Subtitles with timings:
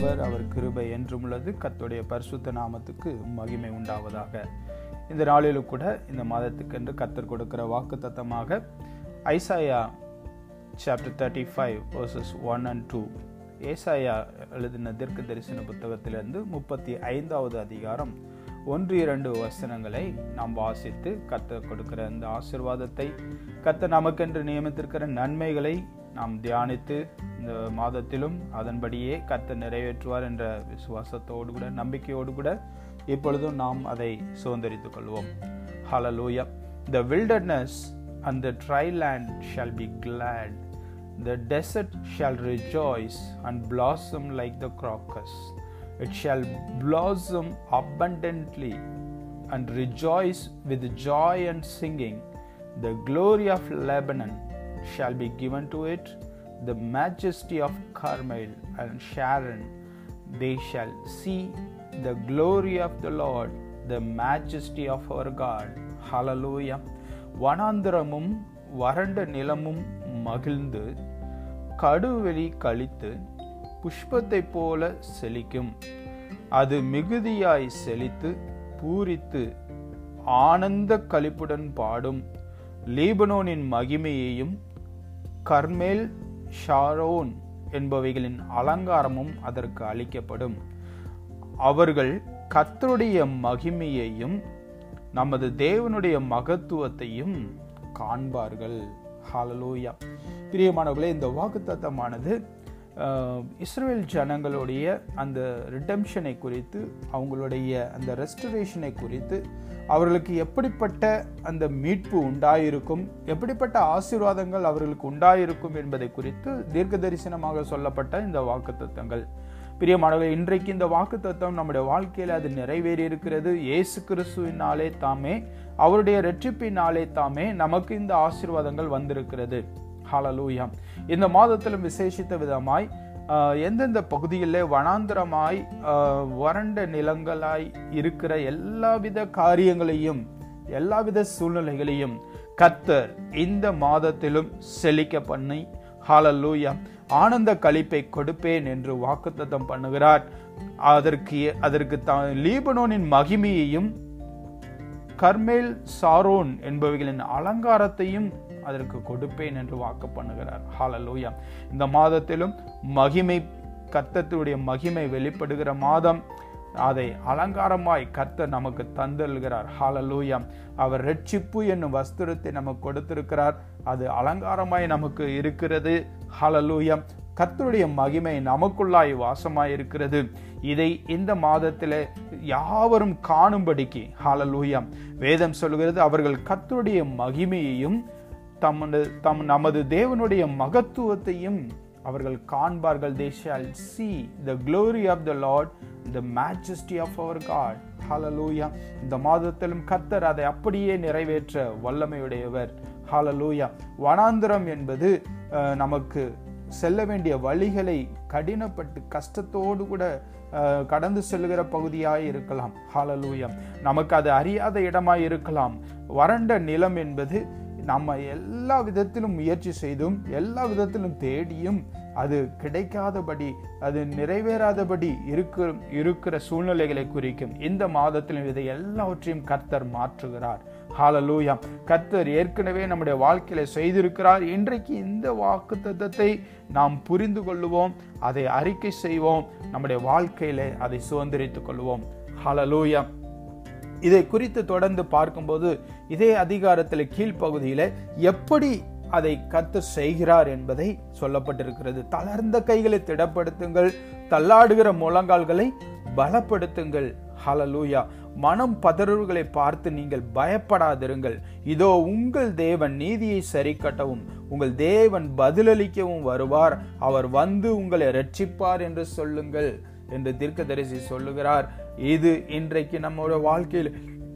[0.00, 1.54] அவர் அவர் கிருபை என்றும் உள்ளது.
[1.60, 4.44] கத்துடைய பரிசுத்த நாமத்துக்கு மகிமை உண்டாவதாக.
[5.10, 8.62] இந்த நாளிலும் கூட இந்த மாதத்துக்கென்று கத்தர் கொடுக்கிற வாக்கு தத்தமாக
[9.24, 9.90] Isaiah
[10.84, 13.06] chapter thirty five verses one and two
[13.60, 18.12] ஏசாயா எழுதின தீர்க்க தரிசன புத்தகத்திலிருந்து முப்பத்தி ஐந்தாவது அதிகாரம்
[18.66, 23.12] ஒன்று இரண்டு வசனங்களை நாம் வாசித்து கத்த கொடுக்கிற அந்த ஆசிர்வாதத்தை
[23.64, 25.84] கத்த நமக்கென்று நியமித்திருக்கிற நன்மைகளை
[26.14, 27.06] நாம் தியானித்து
[27.38, 32.62] இந்த மாதத்திலும் அதன்படியே கத்த நிறைவேற்றுவார் என்ற விசுவாசத்தோடு கூட நம்பிக்கையோடு கூட
[33.06, 35.28] இப்பொழுதும் நாம் அதை சுதந்திரித்துக் கொள்வோம்.
[35.90, 36.46] Hallelujah
[36.90, 37.78] the wilderness
[38.20, 40.52] and the dry land shall be glad
[41.24, 45.59] the desert shall rejoice and blossom like the crocus.
[45.99, 46.43] It shall
[46.79, 48.73] blossom abundantly
[49.51, 52.21] and rejoice with joy and singing.
[52.81, 54.33] The glory of Lebanon
[54.95, 56.09] shall be given to it,
[56.65, 59.63] the majesty of Carmel and Sharon.
[60.39, 61.51] They shall see
[62.03, 63.51] the glory of the Lord,
[63.87, 65.69] the majesty of our God.
[66.11, 66.79] Hallelujah.
[67.43, 68.29] வனாந்திரமும்
[68.79, 69.81] வறண்ட நிலமும்
[70.27, 70.83] மகிழ்ந்து
[71.81, 73.09] கடுவெளி கழித்து
[73.82, 75.72] புஷ்பத்தைப் போல செழிக்கும்.
[76.48, 78.36] அது மிகுதியாய் செழித்து
[78.80, 79.56] பூரித்து
[80.24, 82.22] ஆனந்த கழிப்புடன் பாடும்
[82.86, 84.58] லீபனோனின் மகிமையையும்
[85.50, 86.10] கர்மேல்
[86.66, 87.32] ஷாரோன்
[87.70, 90.56] என்பவைகளின் அலங்காரமும் அதற்கு அளிக்கப்படும்.
[91.56, 92.22] அவர்கள்
[92.54, 94.42] கத்தருடைய மகிமையையும்
[95.12, 97.48] நமது தேவனுடைய மகத்துவத்தையும்
[97.98, 98.78] காண்பார்கள்.
[99.32, 99.94] ஹாலலூயா
[100.50, 102.44] பிரியமானவர்களே இந்த வாக்குத்தத்தமானது
[103.58, 105.40] இஸ்ரேல் ஜனங்களுடைய அந்த
[105.74, 106.80] ரிடம்ஷனை குறித்து
[107.12, 109.38] அவங்களுடைய அந்த ரெஸ்டரேஷனை குறித்து
[109.86, 111.04] அவர்களுக்கு எப்படிப்பட்ட
[111.42, 119.24] அந்த மீட்பு உண்டாயிருக்கும் எப்படிப்பட்ட ஆசீர்வாதங்கள் அவர்களுக்கு உண்டாயிருக்கும் என்பதை குறித்து தீர்க்க தரிசனமாக சொல்லப்பட்ட இந்த வாக்குத்தத்தங்கள்.
[119.80, 123.60] பிரியமானவர்கள் இன்றைக்கு இந்த வாக்கு தத்துவம் நம்முடைய வாழ்க்கையில் அது நிறைவேறி இருக்கிறது.
[123.60, 125.34] இயேசு கிறிஸ்துவினாலே தாமே
[125.76, 129.60] அவருடைய ரெற்றிப்பினாலே தாமே நமக்கு இந்த ஆசீர்வாதங்கள் வந்திருக்கிறது.
[130.10, 130.68] ஹாலலூயா
[131.06, 132.88] இந்த மாதத்திலும் விசேஷித்த விதமாய்
[133.66, 135.58] எந்தெந்த பகுதிகளில் வனாந்திரமாய்
[136.38, 140.22] வறண்ட நிலங்களாய் இருக்கிற எல்லாவித காரியங்களையும்
[140.66, 142.16] எல்லாவித சூழ்நிலைகளையும்
[142.56, 145.66] கத்தர் இந்த மாதத்திலும் செழிக்க பண்ணி
[146.08, 146.72] ஹாலல்லூயா
[147.08, 150.22] ஆனந்த கழிப்பை கொடுப்பேன் என்று வாக்குத்தத்தம் பண்ணுகிறார்.
[150.76, 153.88] அதற்கு அதற்கு தான் லீபனோனின் மகிமையையும்
[155.22, 155.70] கர்மேல்
[156.00, 158.28] சாரோன் என்பவைகளின் அலங்காரத்தையும்
[158.68, 160.64] அதற்கு கொடுப்பேன் என்று வாக்கு பண்ணுகிறார்.
[160.78, 161.30] ஹாலலூயா
[161.72, 162.54] இந்த மாதத்திலும்
[162.98, 163.38] மகிமை
[163.94, 166.20] கத்தத்துடைய மகிமை வெளிப்படுகிற மாதம்
[166.88, 170.38] அதை அலங்காரமாய் கர்த்தர் நமக்கு தந்தல்கிறார் ஹாலலூயா
[170.84, 173.56] அவர் ரட்சிப்பு என்னும் வஸ்திரத்தை நமக்கு கொடுத்திருக்கிறார்.
[173.92, 175.94] அது அலங்காரமாய் நமக்கு இருக்கிறது.
[176.40, 176.96] ஹாலலூயா
[177.38, 180.20] கத்தருடைய மகிமை நமக்குள்ளாய் வாசமாய் இருக்கிறது
[180.72, 181.98] இதை இந்த மாதத்தில்
[182.54, 184.80] யாவரும் காணும்படிக்கு ஹாலலூயா
[185.22, 187.98] வேதம் சொல்கிறது அவர்கள் கத்தருடைய மகிமையையும்
[188.64, 191.60] தமது தம் நமது தேவனுடைய மகத்துவத்தையும்
[192.08, 193.14] அவர்கள் காண்பார்கள்.
[193.20, 194.08] They shall see
[194.46, 195.72] the glory of the Lord
[196.16, 198.68] the majesty of our God hallelujah
[199.02, 202.70] இந்த மாதத்திலும் கத்தர் அதை அப்படியே நிறைவேற்ற வல்லமையுடையவர்.
[203.10, 203.68] ஹாலலூயா
[204.06, 205.10] வனாந்திரம் என்பது
[205.74, 206.22] நமக்கு
[206.78, 207.98] செல்ல வேண்டிய வழிகளை
[208.32, 210.04] கடினப்பட்டு கஷ்டத்தோடு கூட
[210.92, 212.72] கடந்து செல்லுகிற பகுதியாக இருக்கலாம்.
[212.94, 215.74] ஹாலலூயம் நமக்கு அது அறியாத இடமாக இருக்கலாம்.
[216.18, 217.38] வறண்ட நிலம் என்பது
[217.90, 221.78] நம்ம எல்லா விதத்திலும் முயற்சி செய்தும் எல்லா விதத்திலும் தேடியும்
[222.22, 223.48] அது கிடைக்காதபடி
[223.86, 225.68] அது நிறைவேறாதபடி இருக்கிற
[226.00, 227.54] இருக்கிற சூழ்நிலைகளை குறிக்கும்.
[227.68, 230.62] இந்த மாதத்திலும் இதை எல்லாவற்றையும் கர்த்தர் மாற்றுகிறார்.
[230.98, 234.40] ஹாலலூயா கத்தர் ஏற்கனவே நம்முடைய வாழ்க்கையில செய்திருக்கிறார்.
[234.40, 236.40] இன்றைக்கு இந்த வாக்கு தத்தத்தை
[236.72, 237.92] நாம் புரிந்து கொள்ளுவோம்.
[238.18, 239.46] அதை அறிக்கை செய்வோம்.
[239.70, 242.02] நம்முடைய வாழ்க்கையில அதை சுதந்திரித்துக் கொள்வோம்.
[242.44, 243.06] ஹாலலூயா
[244.00, 252.08] இதை குறித்து தொடர்ந்து பார்க்கும்போது இதே அதிகாரத்தில் கீழ்ப்பகுதியில் எப்படி அதை கத்து செய்கிறார் என்பதை சொல்லப்பட்டிருக்கிறது.
[252.08, 253.90] தளர்ந்த கைகளை திடப்படுத்துங்கள்.
[254.30, 255.70] தள்ளாடுகிற முழங்கால்களை
[256.16, 257.14] பலப்படுத்துங்கள்.
[257.46, 258.06] ஹலலூயா
[258.36, 261.36] மனம் பதறுகளை பார்த்து நீங்கள் பயப்படாதிருங்கள்.
[261.64, 266.78] இதோ உங்கள் தேவன் நீதியை சரி கட்டவும் உங்கள் தேவன் பதிலளிக்கவும் வருவார்.
[266.98, 271.68] அவர் வந்து உங்களை ரட்சிப்பார் என்று சொல்லுங்கள் என்று தீர்க்கதரிசி சொல்லுகிறார்.
[271.96, 273.92] இது இன்றைக்கு நம்முடைய வாழ்க்கையில்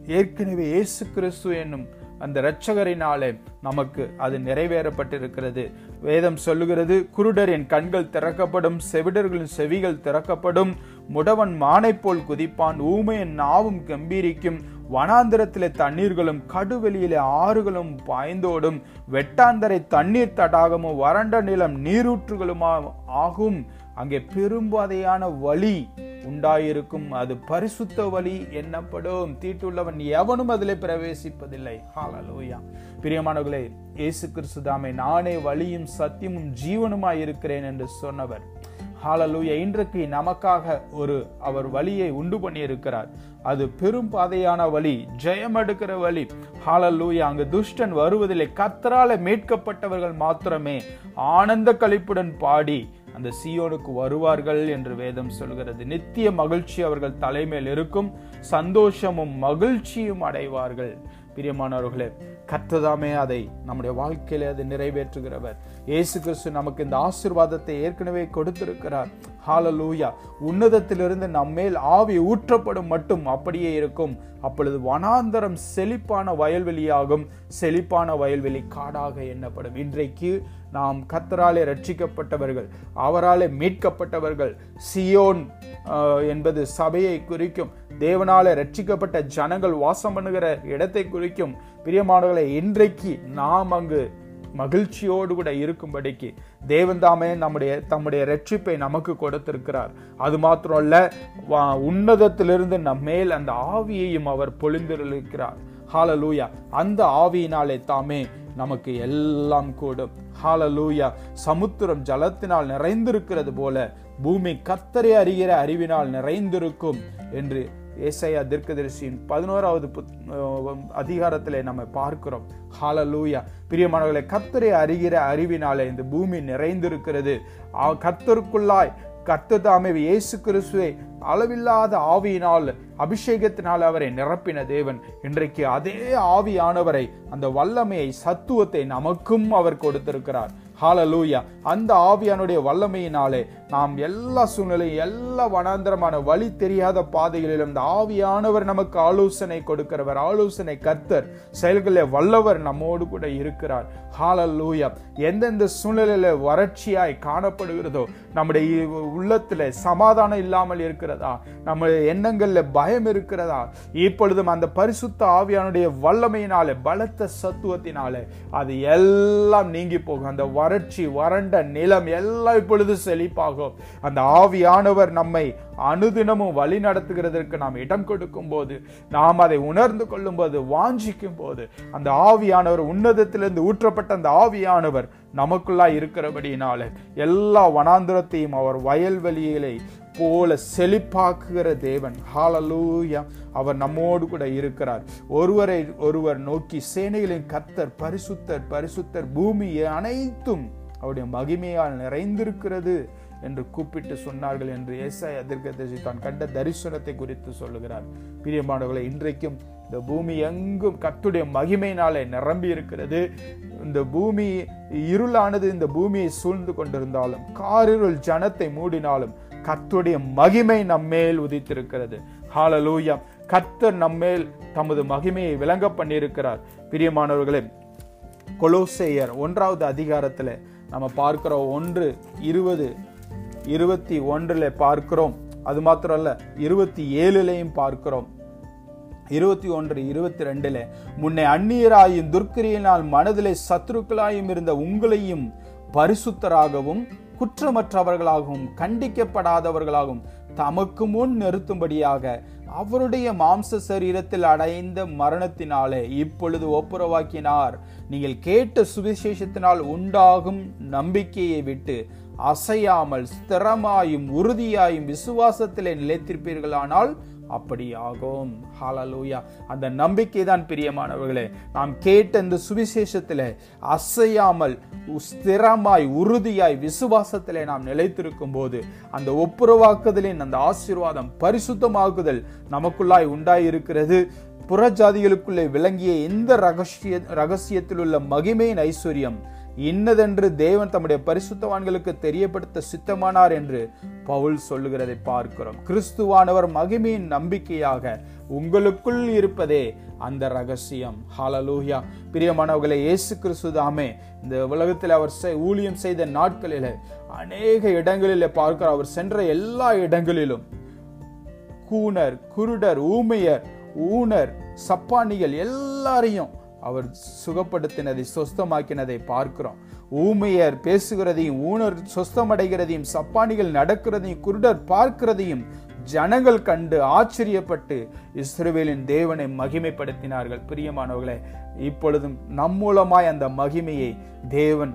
[0.06, 1.86] ஏற்கனவே இயேசு கிறிஸ்து என்னும்
[2.18, 5.72] அந்த இரட்சகரினாலே நமக்கு அது நிறைவேறப்பட்டிருக்கிறது.
[6.00, 10.74] வேதம் சொல்லுகிறது குருடரின் கண்கள் திறக்கப்படும் செவிடர்களின் செவிகள் திறக்கப்படும்.
[11.14, 14.60] முடவன் மானை போல் குதிப்பான் ஊமையின் நாவும் கம்பீரிக்கும்.
[14.92, 18.82] வனாந்திரத்திலே தண்ணீர்களும் கடுவெளியிலே ஆறுகளும் பாய்ந்தோடும்.
[19.12, 23.66] வெட்டாந்தரை தண்ணீர் தடாகமும் வறண்ட நிலம் நீரூற்றுகளுமா ஆகும்.
[23.94, 25.88] அங்கே பெரும்பாதையான வழி
[26.24, 27.08] உண்டாயிருக்கும்.
[27.08, 29.36] அது பரிசுத்த வழி என்னப்படும்?
[29.40, 31.76] தீட்டுள்ளவன் எவனும் அதில் பிரவேசிப்பதில்லை.
[31.96, 32.60] ஹalleluya
[33.02, 38.72] பிரியமானவர்களே இயேசு கிறிஸ்து தாமே நானே வழியும் சத்தியமும் ஜீவனுமாய் இருக்கிறேன் என்று சொன்னவர்.
[39.04, 43.08] ஹாலலூயா இன்றைக்கு நமக்காக ஒரு அவர் வழியை உண்டு பண்ணியிருக்கிறார்.
[43.42, 46.26] அது பெரும் பாதையான வழி ஜெயம் எடுக்கிற வழி.
[46.66, 48.48] ஹாலலூயா அங்கு துஷ்டன் வருவதில்லை.
[48.54, 50.82] கத்தரால மீட்கப்பட்டவர்கள் மாத்திரமே
[51.14, 55.86] ஆனந்த கழிப்புடன் பாடி அந்த சியோனுக்கு வருவார்கள் என்று வேதம் சொல்கிறது.
[55.86, 58.08] நித்திய மகிழ்ச்சி அவர்கள் தலைமையில் இருக்கும்
[58.40, 60.94] சந்தோஷமும் மகிழ்ச்சியும் அடைவார்கள்.
[61.36, 62.08] பிரியமானவர்களே
[62.46, 65.56] கற்றதாமே அதை நம்முடைய வாழ்க்கையில அதை நிறைவேற்றுகிறவர்.
[65.86, 69.08] இயேசு கிறிஸ்து நமக்கு இந்த ஆசிர்வாதத்தை ஏற்கனவே கொடுத்திருக்கிறார்.
[69.46, 70.08] ஹாலலூயா
[70.48, 74.14] உன்னதத்திலிருந்து நம்மேல் ஆவி ஊற்றப்படும் மட்டும் அப்படியே இருக்கும்.
[74.46, 77.24] அப்பொழுது வனாந்தரம் செழிப்பான வயல்வெளியாகும்.
[77.60, 79.76] செழிப்பான வயல்வெளி காடாக எண்ணப்படும்.
[79.84, 80.32] இன்றைக்கு
[80.76, 82.68] நாம் கத்தராலே ரட்சிக்கப்பட்டவர்கள்
[83.06, 84.52] அவராலே மீட்கப்பட்டவர்கள்
[84.88, 85.42] சியோன்
[86.32, 87.72] என்பது சபையை குறிக்கும்.
[88.04, 91.54] தேவனாலே ரட்சிக்கப்பட்ட ஜனங்கள் வாசம் பண்ணுகிற இடத்தை குறிக்கும்.
[91.86, 94.02] பிரியமானவர்களை இன்றைக்கு நாம் அங்கு
[94.60, 96.28] மகிழ்ச்சியோடு கூட இருக்கும்படிக்கு
[96.72, 99.92] தேவன் தாமே நம்முடைய தம்முடைய ரட்சிப்பை நமக்கு கொடுத்திருக்கிறார்.
[100.26, 101.12] அது மாத்திரம் அல்ல
[101.90, 105.58] உன்னதத்திலிருந்து நம் மேல் அந்த ஆவியையும் அவர் பொழிந்திருக்கிறார்.
[105.94, 106.46] ஹாலலூயா
[106.82, 108.20] அந்த ஆவியினாலே தாமே
[108.56, 110.14] நமக்கு எல்லாம் கூடும்.
[110.42, 111.08] ஹாலலூயா
[111.46, 113.76] சமுத்திரம் ஜலத்தினால் நிறைந்திருக்கிறது போல
[114.22, 117.00] பூமி கத்தரை அறிகிற அறிவினால் நிறைந்திருக்கும்
[117.32, 117.62] என்று
[118.00, 120.26] ஏசையா தீர்க்கதரிசியின் பதினோராவது புத்-
[120.96, 122.46] அதிகாரத்திலே நம்ம பார்க்கிறோம்.
[122.82, 127.38] ஹாலலூயா பிரியமானவர்களை கத்தரை அறிகிற அறிவினாலே இந்த பூமி நிறைந்திருக்கிறது.
[127.74, 128.92] கத்தருக்குள்ளாய்
[129.24, 135.00] கர்த்தருக்குள்ளாய் தாமே இயேசு கிறிஸ்துவை அளவில்லாத ஆவியினால் அபிஷேகத்தினால் அவரை நிரப்பின தேவன்.
[135.22, 140.50] இன்றைக்கு அதே ஆவியானவரை அந்த வல்லமையை சத்துவத்தை நமக்கும் அவர் கொடுத்திருக்கிறார்.
[140.82, 148.98] ஹாலலூயா அந்த ஆவியானுடைய வல்லமையினாலே நாம் எல்லா சூழ்நிலையும் எல்லா வனாந்திரமான வழி தெரியாத பாதைகளிலும் இந்த ஆவியானவர் நமக்கு
[148.98, 153.86] ஆலோசனை கொடுக்கிறவர் ஆலோசனை கர்த்தர் செயல்களில் வல்லவர் நம்மோடு கூட இருக்கிறார்.
[154.18, 154.90] ஹாலலூயா
[155.30, 158.84] எந்தெந்த சூழ்நிலையில வறட்சியாய் காணப்படுகிறதோ நம்முடைய
[159.16, 161.30] உள்ளத்தில் உள்ளத்துல சமாதானம் இல்லாமல் இருக்கிறதா
[161.64, 163.58] நம்முடைய எண்ணங்கள்ல பயம் இருக்கிறதா
[163.92, 170.30] இப்பொழுதும் அந்த பரிசுத்த ஆவியானுடைய வல்லமையினாலே பலத்த சத்துவத்தினாலே அது எல்லாம் நீங்கி போகும்.
[170.32, 173.53] அந்த வறட்சி வறண்ட நிலம் எல்லாம் இப்பொழுது செழிப்பாகும்.
[174.00, 178.80] அந்த ஆவியானவர் நம்மை அனுதினமும் வழி நடத்துகிறதற்கு நாம் இடம் கொடுக்கும் போது
[179.10, 186.92] நாம் அதை உணர்ந்து கொள்ளும் போது வாஞ்சிக்கும் போது அந்த ஆவியானவர் உன்னதத்திலிருந்து ஊற்றப்பட்ட அந்த ஆவியானவர் நமக்குள்ளா இருக்கிறபடினால
[187.14, 189.80] எல்லா வனாந்திரத்தையும் அவர் வயல்வெளிகளை
[190.18, 192.14] போல செழிப்பாக்குகிற தேவன்.
[192.34, 195.02] ஹாலலூயா அவர் நம்மோடு கூட இருக்கிறார்.
[195.28, 202.94] ஒருவரை ஒருவர் நோக்கி சேனைகளின் கத்தர் பரிசுத்தர் பரிசுத்தர் பூமியை அனைத்தும் அவருடைய மகிமையால் நிறைந்திருக்கிறது.
[203.46, 208.08] என்று கூப்பிட்டு சொன்னார்கள் என்று ஏசாய் அதிர்கதர்சி தான் கண்ட தரிசனத்தை குறித்து சொல்லுகிறார்.
[208.44, 209.56] பிரியமானவர்களை இன்றைக்கும்
[209.86, 213.20] இந்த பூமி எங்கும் கத்துடைய மகிமையினாலே நிரம்பி இருக்கிறது.
[213.86, 214.46] இந்த பூமி
[215.12, 219.34] இருளானது இந்த பூமியை சூழ்ந்து கொண்டிருந்தாலும் காரிருள் ஜனத்தை மூடினாலும்
[219.68, 222.16] கத்துடைய மகிமை நம்மேல் உதித்திருக்கிறது.
[222.54, 223.14] ஹாலலூயா
[223.52, 224.44] கர்த்தர் நம்மேல்
[224.76, 226.60] தமது மகிமையை விளங்க பண்ணியிருக்கிறார்.
[226.90, 227.62] பிரியமானவர்களே
[228.60, 230.52] கொலோசேயர் ஒன்றாவது அதிகாரத்தில்
[230.92, 231.68] நம்ம பார்க்கிறோம்.
[231.76, 232.06] ஒன்று
[232.50, 232.86] இருபது
[233.66, 235.34] இருபத்தி ஒன்றில் பார்க்கிறோம்.
[235.64, 238.26] அது மாத்திரம் அல்ல இருபத்தி ஏழுலையும் பார்க்கிறோம்.
[239.28, 240.86] இருபத்தி ஒன்று இருபத்தி ரெண்டுல
[241.16, 245.52] முன்னே அந்நியராயும் துர்க்கிரியினால் மனதிலே சத்துருக்களாயும் இருந்த உங்களையும்
[245.92, 250.20] பரிசுத்தராகவும் குற்றமற்றவர்களாகவும் கண்டிக்கப்படாதவர்களாகவும்
[250.54, 257.74] தமக்கு முன் நிறுத்தும்படியாக அவருடைய மாம்ச சரீரத்தில் அடைந்த மரணத்தினாலே இப்பொழுது ஒப்புரவாக்கினார்.
[258.10, 267.16] நீங்கள் கேட்ட சுவிசேஷத்தினால் உண்டாகும் நம்பிக்கையை விட்டு அசையாமல் ஸ்திரமாயும் உறுதியாயும் விசுவாசத்திலே நிலைத்திருப்பீர்களானால்
[267.48, 268.50] அப்படியாகும்.
[268.80, 271.50] ஹாலலூயா அந்த நம்பிக்கை தான் பிரியமானவர்களே.
[271.72, 274.78] நாம் கேட்ட இந்த சுவிசேஷத்தில் அசையாமல்
[275.16, 284.26] ஸ்திரமாய் உறுதியாய் விசுவாசத்திலே நாம் நிலைத்திருக்கும் போது அந்த ஒப்புரவாக்குதலின் அந்த ஆசீர்வாதம் பரிசுத்தமாக்குதல் நமக்குள்ளாய் உண்டாயிருக்கிறது.
[284.68, 289.36] புறஜாதிகளுக்குள்ளே விளங்கிய இந்த ரகசிய ரகசியத்தில் உள்ள மகிமையின் ஐஸ்வர்யம்
[289.76, 293.90] இன்னதென்று தேவன் தம்முடைய பரிசுத்தவான்களுக்கு தெரியப்படுத்த சித்தமானார் என்று
[294.24, 295.74] பவுல் சொல்லுகிறதை பார்க்கிறோம்.
[295.86, 301.24] கிறிஸ்துவானவர் மகிமையின் நம்பிக்கையாக உங்களுக்குள் இருப்பதே அந்த ரகசியம்.
[301.38, 302.02] ஹாலலூயா
[302.32, 306.94] பிரியமானவர்களை இயேசு கிறிஸ்து தாமே இந்த உலகத்தில் அவர் செய்- ஊழியம் செய்த நாட்களில்
[307.28, 310.64] அநேக இடங்களிலே பார்க்கிறோம் அவர் சென்ற எல்லா இடங்களிலும்
[311.90, 313.64] கூனர் குருடர் ஊமையர்
[314.10, 314.52] ஊனர்
[314.88, 316.50] சப்பானிகள் எல்லாரையும்
[316.88, 317.08] அவர்
[317.44, 319.78] சுகப்படுத்தினதை சொஸ்தமாக்கினதை பார்க்கிறோம்.
[320.24, 325.64] ஊமையர் பேசுகிறதையும் ஊனர் சொஸ்தமடைகிறதையும் சப்பானிகள் நடக்கிறதையும் குருடர் பார்க்கிறதையும்
[326.12, 327.96] ஜனங்கள் கண்டு ஆச்சரியப்பட்டு
[328.42, 330.62] இஸ்ரவேலின் தேவனை மகிமைப்படுத்தினார்கள்.
[330.70, 331.36] பிரியமானவர்களே
[331.88, 334.10] இப்பொழுதும் நம் மூலமாய் அந்த மகிமையை
[334.48, 334.92] தேவன்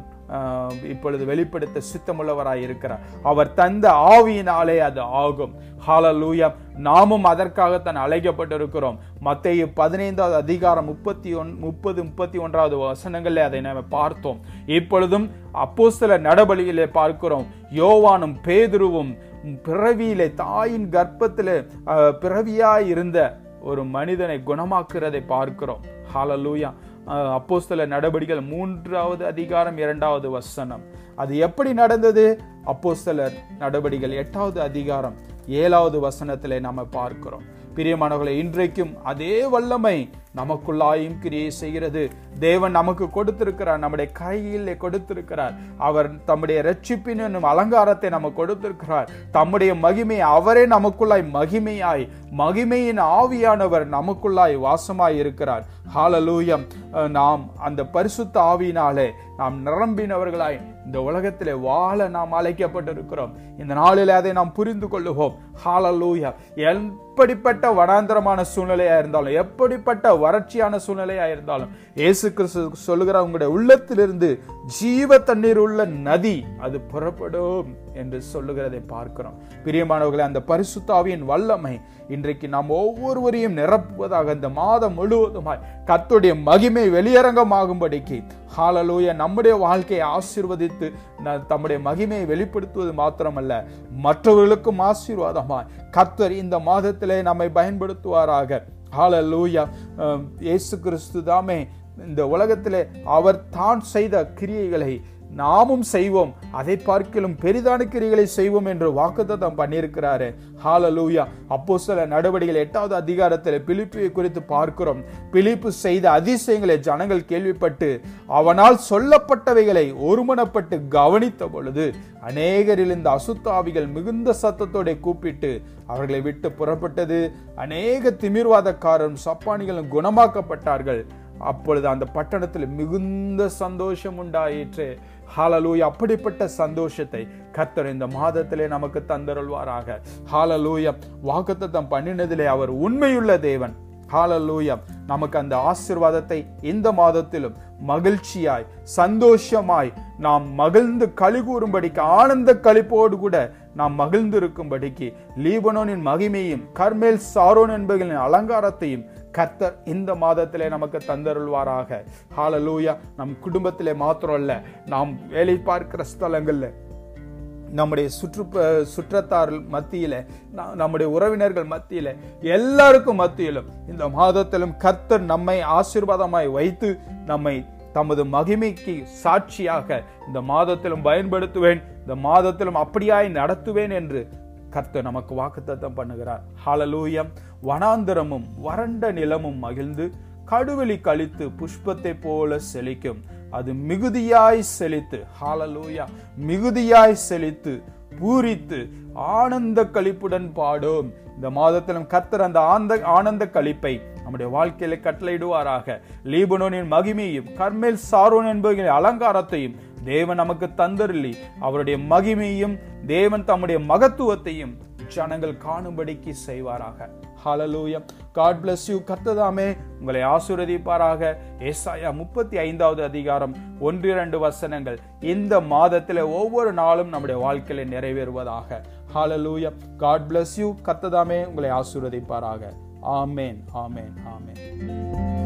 [0.90, 3.04] இப்பொழுது வெளிப்படுத்த சித்தமுள்ளவராய் இருக்கிறார்.
[3.32, 5.54] அவர் தந்த ஆவியினாலே அது ஆகும்.
[5.88, 6.58] ஹாலலூயம்
[6.88, 8.98] நாமும் அதற்காகத்தான் அழைக்கப்பட்டிருக்கிறோம்.
[9.28, 14.40] மத்திய பதினைந்தாவது அதிகாரம் முப்பத்தி ஒன் முப்பது முப்பத்தி ஒன்றாவது வசனங்களில் அதை நாம் பார்த்தோம்.
[14.78, 15.28] இப்பொழுதும்
[15.64, 17.48] அப்போஸ்தல நடபலியிலே பார்க்கிறோம்.
[17.82, 19.12] யோவானும் பேதுருவும்
[19.68, 21.56] பிறவியிலே தாயின் கர்ப்பத்தில்
[22.24, 23.20] பிறவியாய் இருந்த
[23.62, 25.82] ஒரு மனிதனை குணமாக்குறதை பார்க்கிறோம்.
[26.14, 26.70] ஹாலலூயா
[27.08, 30.82] அப்போஸ்தல நடவடிக்கைகள் மூன்றாவது அதிகாரம் இரண்டாவது வசனம்.
[31.16, 32.42] அது எப்படி நடந்தது?
[32.66, 35.14] அப்போஸ்தலர் நடவடிக்கைகள் எட்டாவது அதிகாரம்
[35.48, 37.58] ஏழாவது வசனத்தில் நம்ம பார்க்கிறோம்.
[37.80, 39.98] பிரியமானவர்களை இன்றைக்கும் அதே வல்லமை
[40.40, 42.02] நமக்குள்ளாயும் கிரியை செய்கிறது.
[42.40, 45.54] தேவன் நமக்கு கொடுத்திருக்கிறார் நம்முடைய கையிலே கொடுத்திருக்கிறார்.
[45.88, 49.08] அவர் தம்முடைய ரட்சிப்பின் என்னும் அலங்காரத்தை நமக்கு கொடுத்திருக்கிறார்.
[49.38, 52.06] தம்முடைய மகிமை அவரே நமக்குள்ளாய் மகிமையாய்
[52.42, 55.64] மகிமையின் ஆவியானவர் நமக்குள்ளாய் வாசமாய் இருக்கிறார்.
[55.96, 56.66] ஹாலலூயம்
[57.18, 59.08] நாம் அந்த பரிசுத்த ஆவியினாலே
[59.38, 60.60] நாம் நிரம்பினவர்களாய்
[60.90, 63.34] இந்த உலகத்திலே வாழ நாம் அழைக்கப்பட்டிருக்கிறோம்.
[63.62, 65.36] இந்த நாளில் அதை நாம் புரிந்து கொள்ளுவோம்.
[65.64, 66.30] ஹாலலூயா
[66.72, 74.30] எப்படிப்பட்ட வனாந்தரமான சூழ்நிலையாக இருந்தாலும் எப்படிப்பட்ட வறட்சியான சூழ்நிலையாக இருந்தாலும் இயேசு கிறிஸ்து சொல்லுகிற உங்களுடைய உள்ளத்திலிருந்து
[74.78, 77.70] ஜீவ தண்ணீர் உள்ள நதி அது புறப்படும்
[78.02, 79.38] என்று சொல்லுகிறதை பார்க்கிறோம்.
[79.66, 81.76] பிரியமானவர்களை அந்த பரிசுத்தாவியின் வல்லமை
[82.16, 88.20] இன்றைக்கு நாம் ஒவ்வொருவரையும் நிரப்புவதாக இந்த மாதம் முழுவதுமாய் கத்துடைய மகிமை வெளியரங்கமாகும்படிக்கு
[88.60, 89.16] ஹாலலூய.
[89.16, 98.62] நம்முடைய வாழ்க்கையை ஆசீர்வதித்து ந- தம்முடைய மகிமையை வெளிப்படுத்துவது மாத்திரமல்ல மற்றவர்களுக்கும் ஆசீர்வாதமாய் கர்த்தர் இந்த மாதத்திலே நம்மை பயன்படுத்துவாராக.
[98.98, 99.68] ஹாலலூயா.
[100.40, 101.68] இயேசு கிறிஸ்து தாமே
[102.08, 105.02] இந்த உலகத்திலே அவர் தான் செய்த கிரியைகளை
[105.42, 106.32] நாமும் செய்வோம்.
[106.52, 110.28] அதை பார்க்கிலும் பெரிதான கிரிகளை செய்வோம் என்று வாக்குத்தத்தம் பண்ணியிருக்கிறாரு.
[110.64, 115.02] ஹாலலூயா அப்போ சில நடவடிக்கைகள் எட்டாவது அதிகாரத்தில் பிலிப்பியை குறித்து பார்க்கிறோம்.
[115.32, 121.94] பிலிப்பு செய்த அதிசயங்களை ஜனங்கள் கேள்விப்பட்டு அவனால் சொல்லப்பட்டவைகளை ஒருமனப்பட்டு கவனித்த பொழுது
[122.30, 127.20] அநேகரில் இந்த அசுத்தாவிகள் மிகுந்த சத்தத்தோட கூப்பிட்டு அவர்களை விட்டு புறப்பட்டது.
[127.56, 131.02] அநேக திமிர்வாதக்காரரும் சப்பானிகளும் குணமாக்கப்பட்டார்கள்.
[131.40, 135.00] அப்பொழுது அந்த பட்டணத்தில் மிகுந்த சந்தோஷம் உண்டாயிற்று.
[135.38, 140.00] ஹாலலூயா அப்படிப்பட்ட சந்தோஷத்தை கர்த்தர் இந்த மாதத்திலே நமக்கு தந்தருள்வாராக.
[140.32, 143.76] ஹாலலூயம் வாக்குத்தத்தம் பண்ணினதிலே அவர் உண்மையுள்ள தேவன்.
[144.14, 153.54] ஹாலலூயம் நமக்கு அந்த ஆசீர்வாதத்தை இந்த மாதத்திலும் மகிழ்ச்சியாய் சந்தோஷமாய் நாம் மகிழ்ந்து களி கூறும்படிக்கு ஆனந்த களிப்போடு கூட
[153.74, 161.90] நாம் மகிழ்ந்திருக்கும்படிக்கு லீபனோனின் மகிமையும் கர்மேல் சாரோன் என்பவர்களின் அலங்காரத்தையும் கர்த்தர் இந்த மாதத்திலே நமக்கு தந்தருள்வாராக.
[162.38, 164.54] ஹாலலூயா நம் குடும்பத்திலே மாத்திரம் அல்ல
[164.86, 166.70] நாம் வேலை பார்க்கிற ஸ்தலங்களில்
[167.72, 168.44] நம்முடைய சுற்று
[168.84, 170.14] சுற்றத்தார் மத்தியில
[170.76, 172.14] நம்முடைய உறவினர்கள் மத்தியில
[172.56, 176.90] எல்லாருக்கும் மத்தியிலும் இந்த மாதத்திலும் கர்த்தர் நம்மை ஆசீர்வாதமாய் வைத்து
[177.26, 177.56] நம்மை
[177.94, 184.22] தமது மகிமைக்கு சாட்சியாக இந்த மாதத்திலும் பயன்படுத்துவேன் இந்த மாதத்திலும் அப்படியாய் நடத்துவேன் என்று
[184.70, 186.44] கர்த்தர் நமக்கு வாக்குத்தத்தம் பண்ணுகிறார்.
[186.66, 187.30] ஹாலலூயம்
[187.64, 190.12] வனாந்தரமும் வறண்ட நிலமும் மகிழ்ந்து
[190.52, 193.20] கடுவெளி கழித்து புஷ்பத்தை போல செழிக்கும்.
[193.52, 196.06] அது மிகுதியாய் செழித்து ஹாலலூயா
[196.48, 197.74] மிகுதியாய் செழித்து
[198.20, 198.80] பூரித்து
[199.14, 201.10] ஆனந்த கழிப்புடன் பாடும்.
[201.36, 206.00] இந்த மாதத்திலும் கர்த்தர் அந்த ஆந்த ஆனந்த கழிப்பை நம்முடைய வாழ்க்கையில கட்டளையிடுவாராக.
[206.24, 212.76] லீபனோனின் மகிமையும் கர்மேல் சாரோன் என்பவர்களின் அலங்காரத்தையும் தேவன் நமக்கு தந்தருளி அவருடைய மகிமையும்
[213.10, 214.74] தேவன் தம்முடைய மகத்துவத்தையும்
[215.08, 217.08] ஜனங்கள் காணும்படிக்கு செய்வாராக.
[217.46, 221.32] ஹலலூயம் காட் பிளஸ் யூ கர்த்ததாமே உங்களை ஆசீர்வதிப்பாராக.
[221.60, 225.00] ஏசாயா முப்பத்தி ஐந்தாவது அதிகாரம் ஒன்று இரண்டு வசனங்கள்.
[225.20, 228.82] இந்த மாதத்தில் ஒவ்வொரு நாளும் நம்முடைய வாழ்க்கையில நிறைவேறுவதாக.
[229.16, 232.74] ஹலலூயம் காட் பிளஸ் யூ கர்த்ததாமே உங்களை ஆசீர்வதிப்பாராக.
[233.02, 235.39] ஆமேன் ஆமேன் ஆமேன்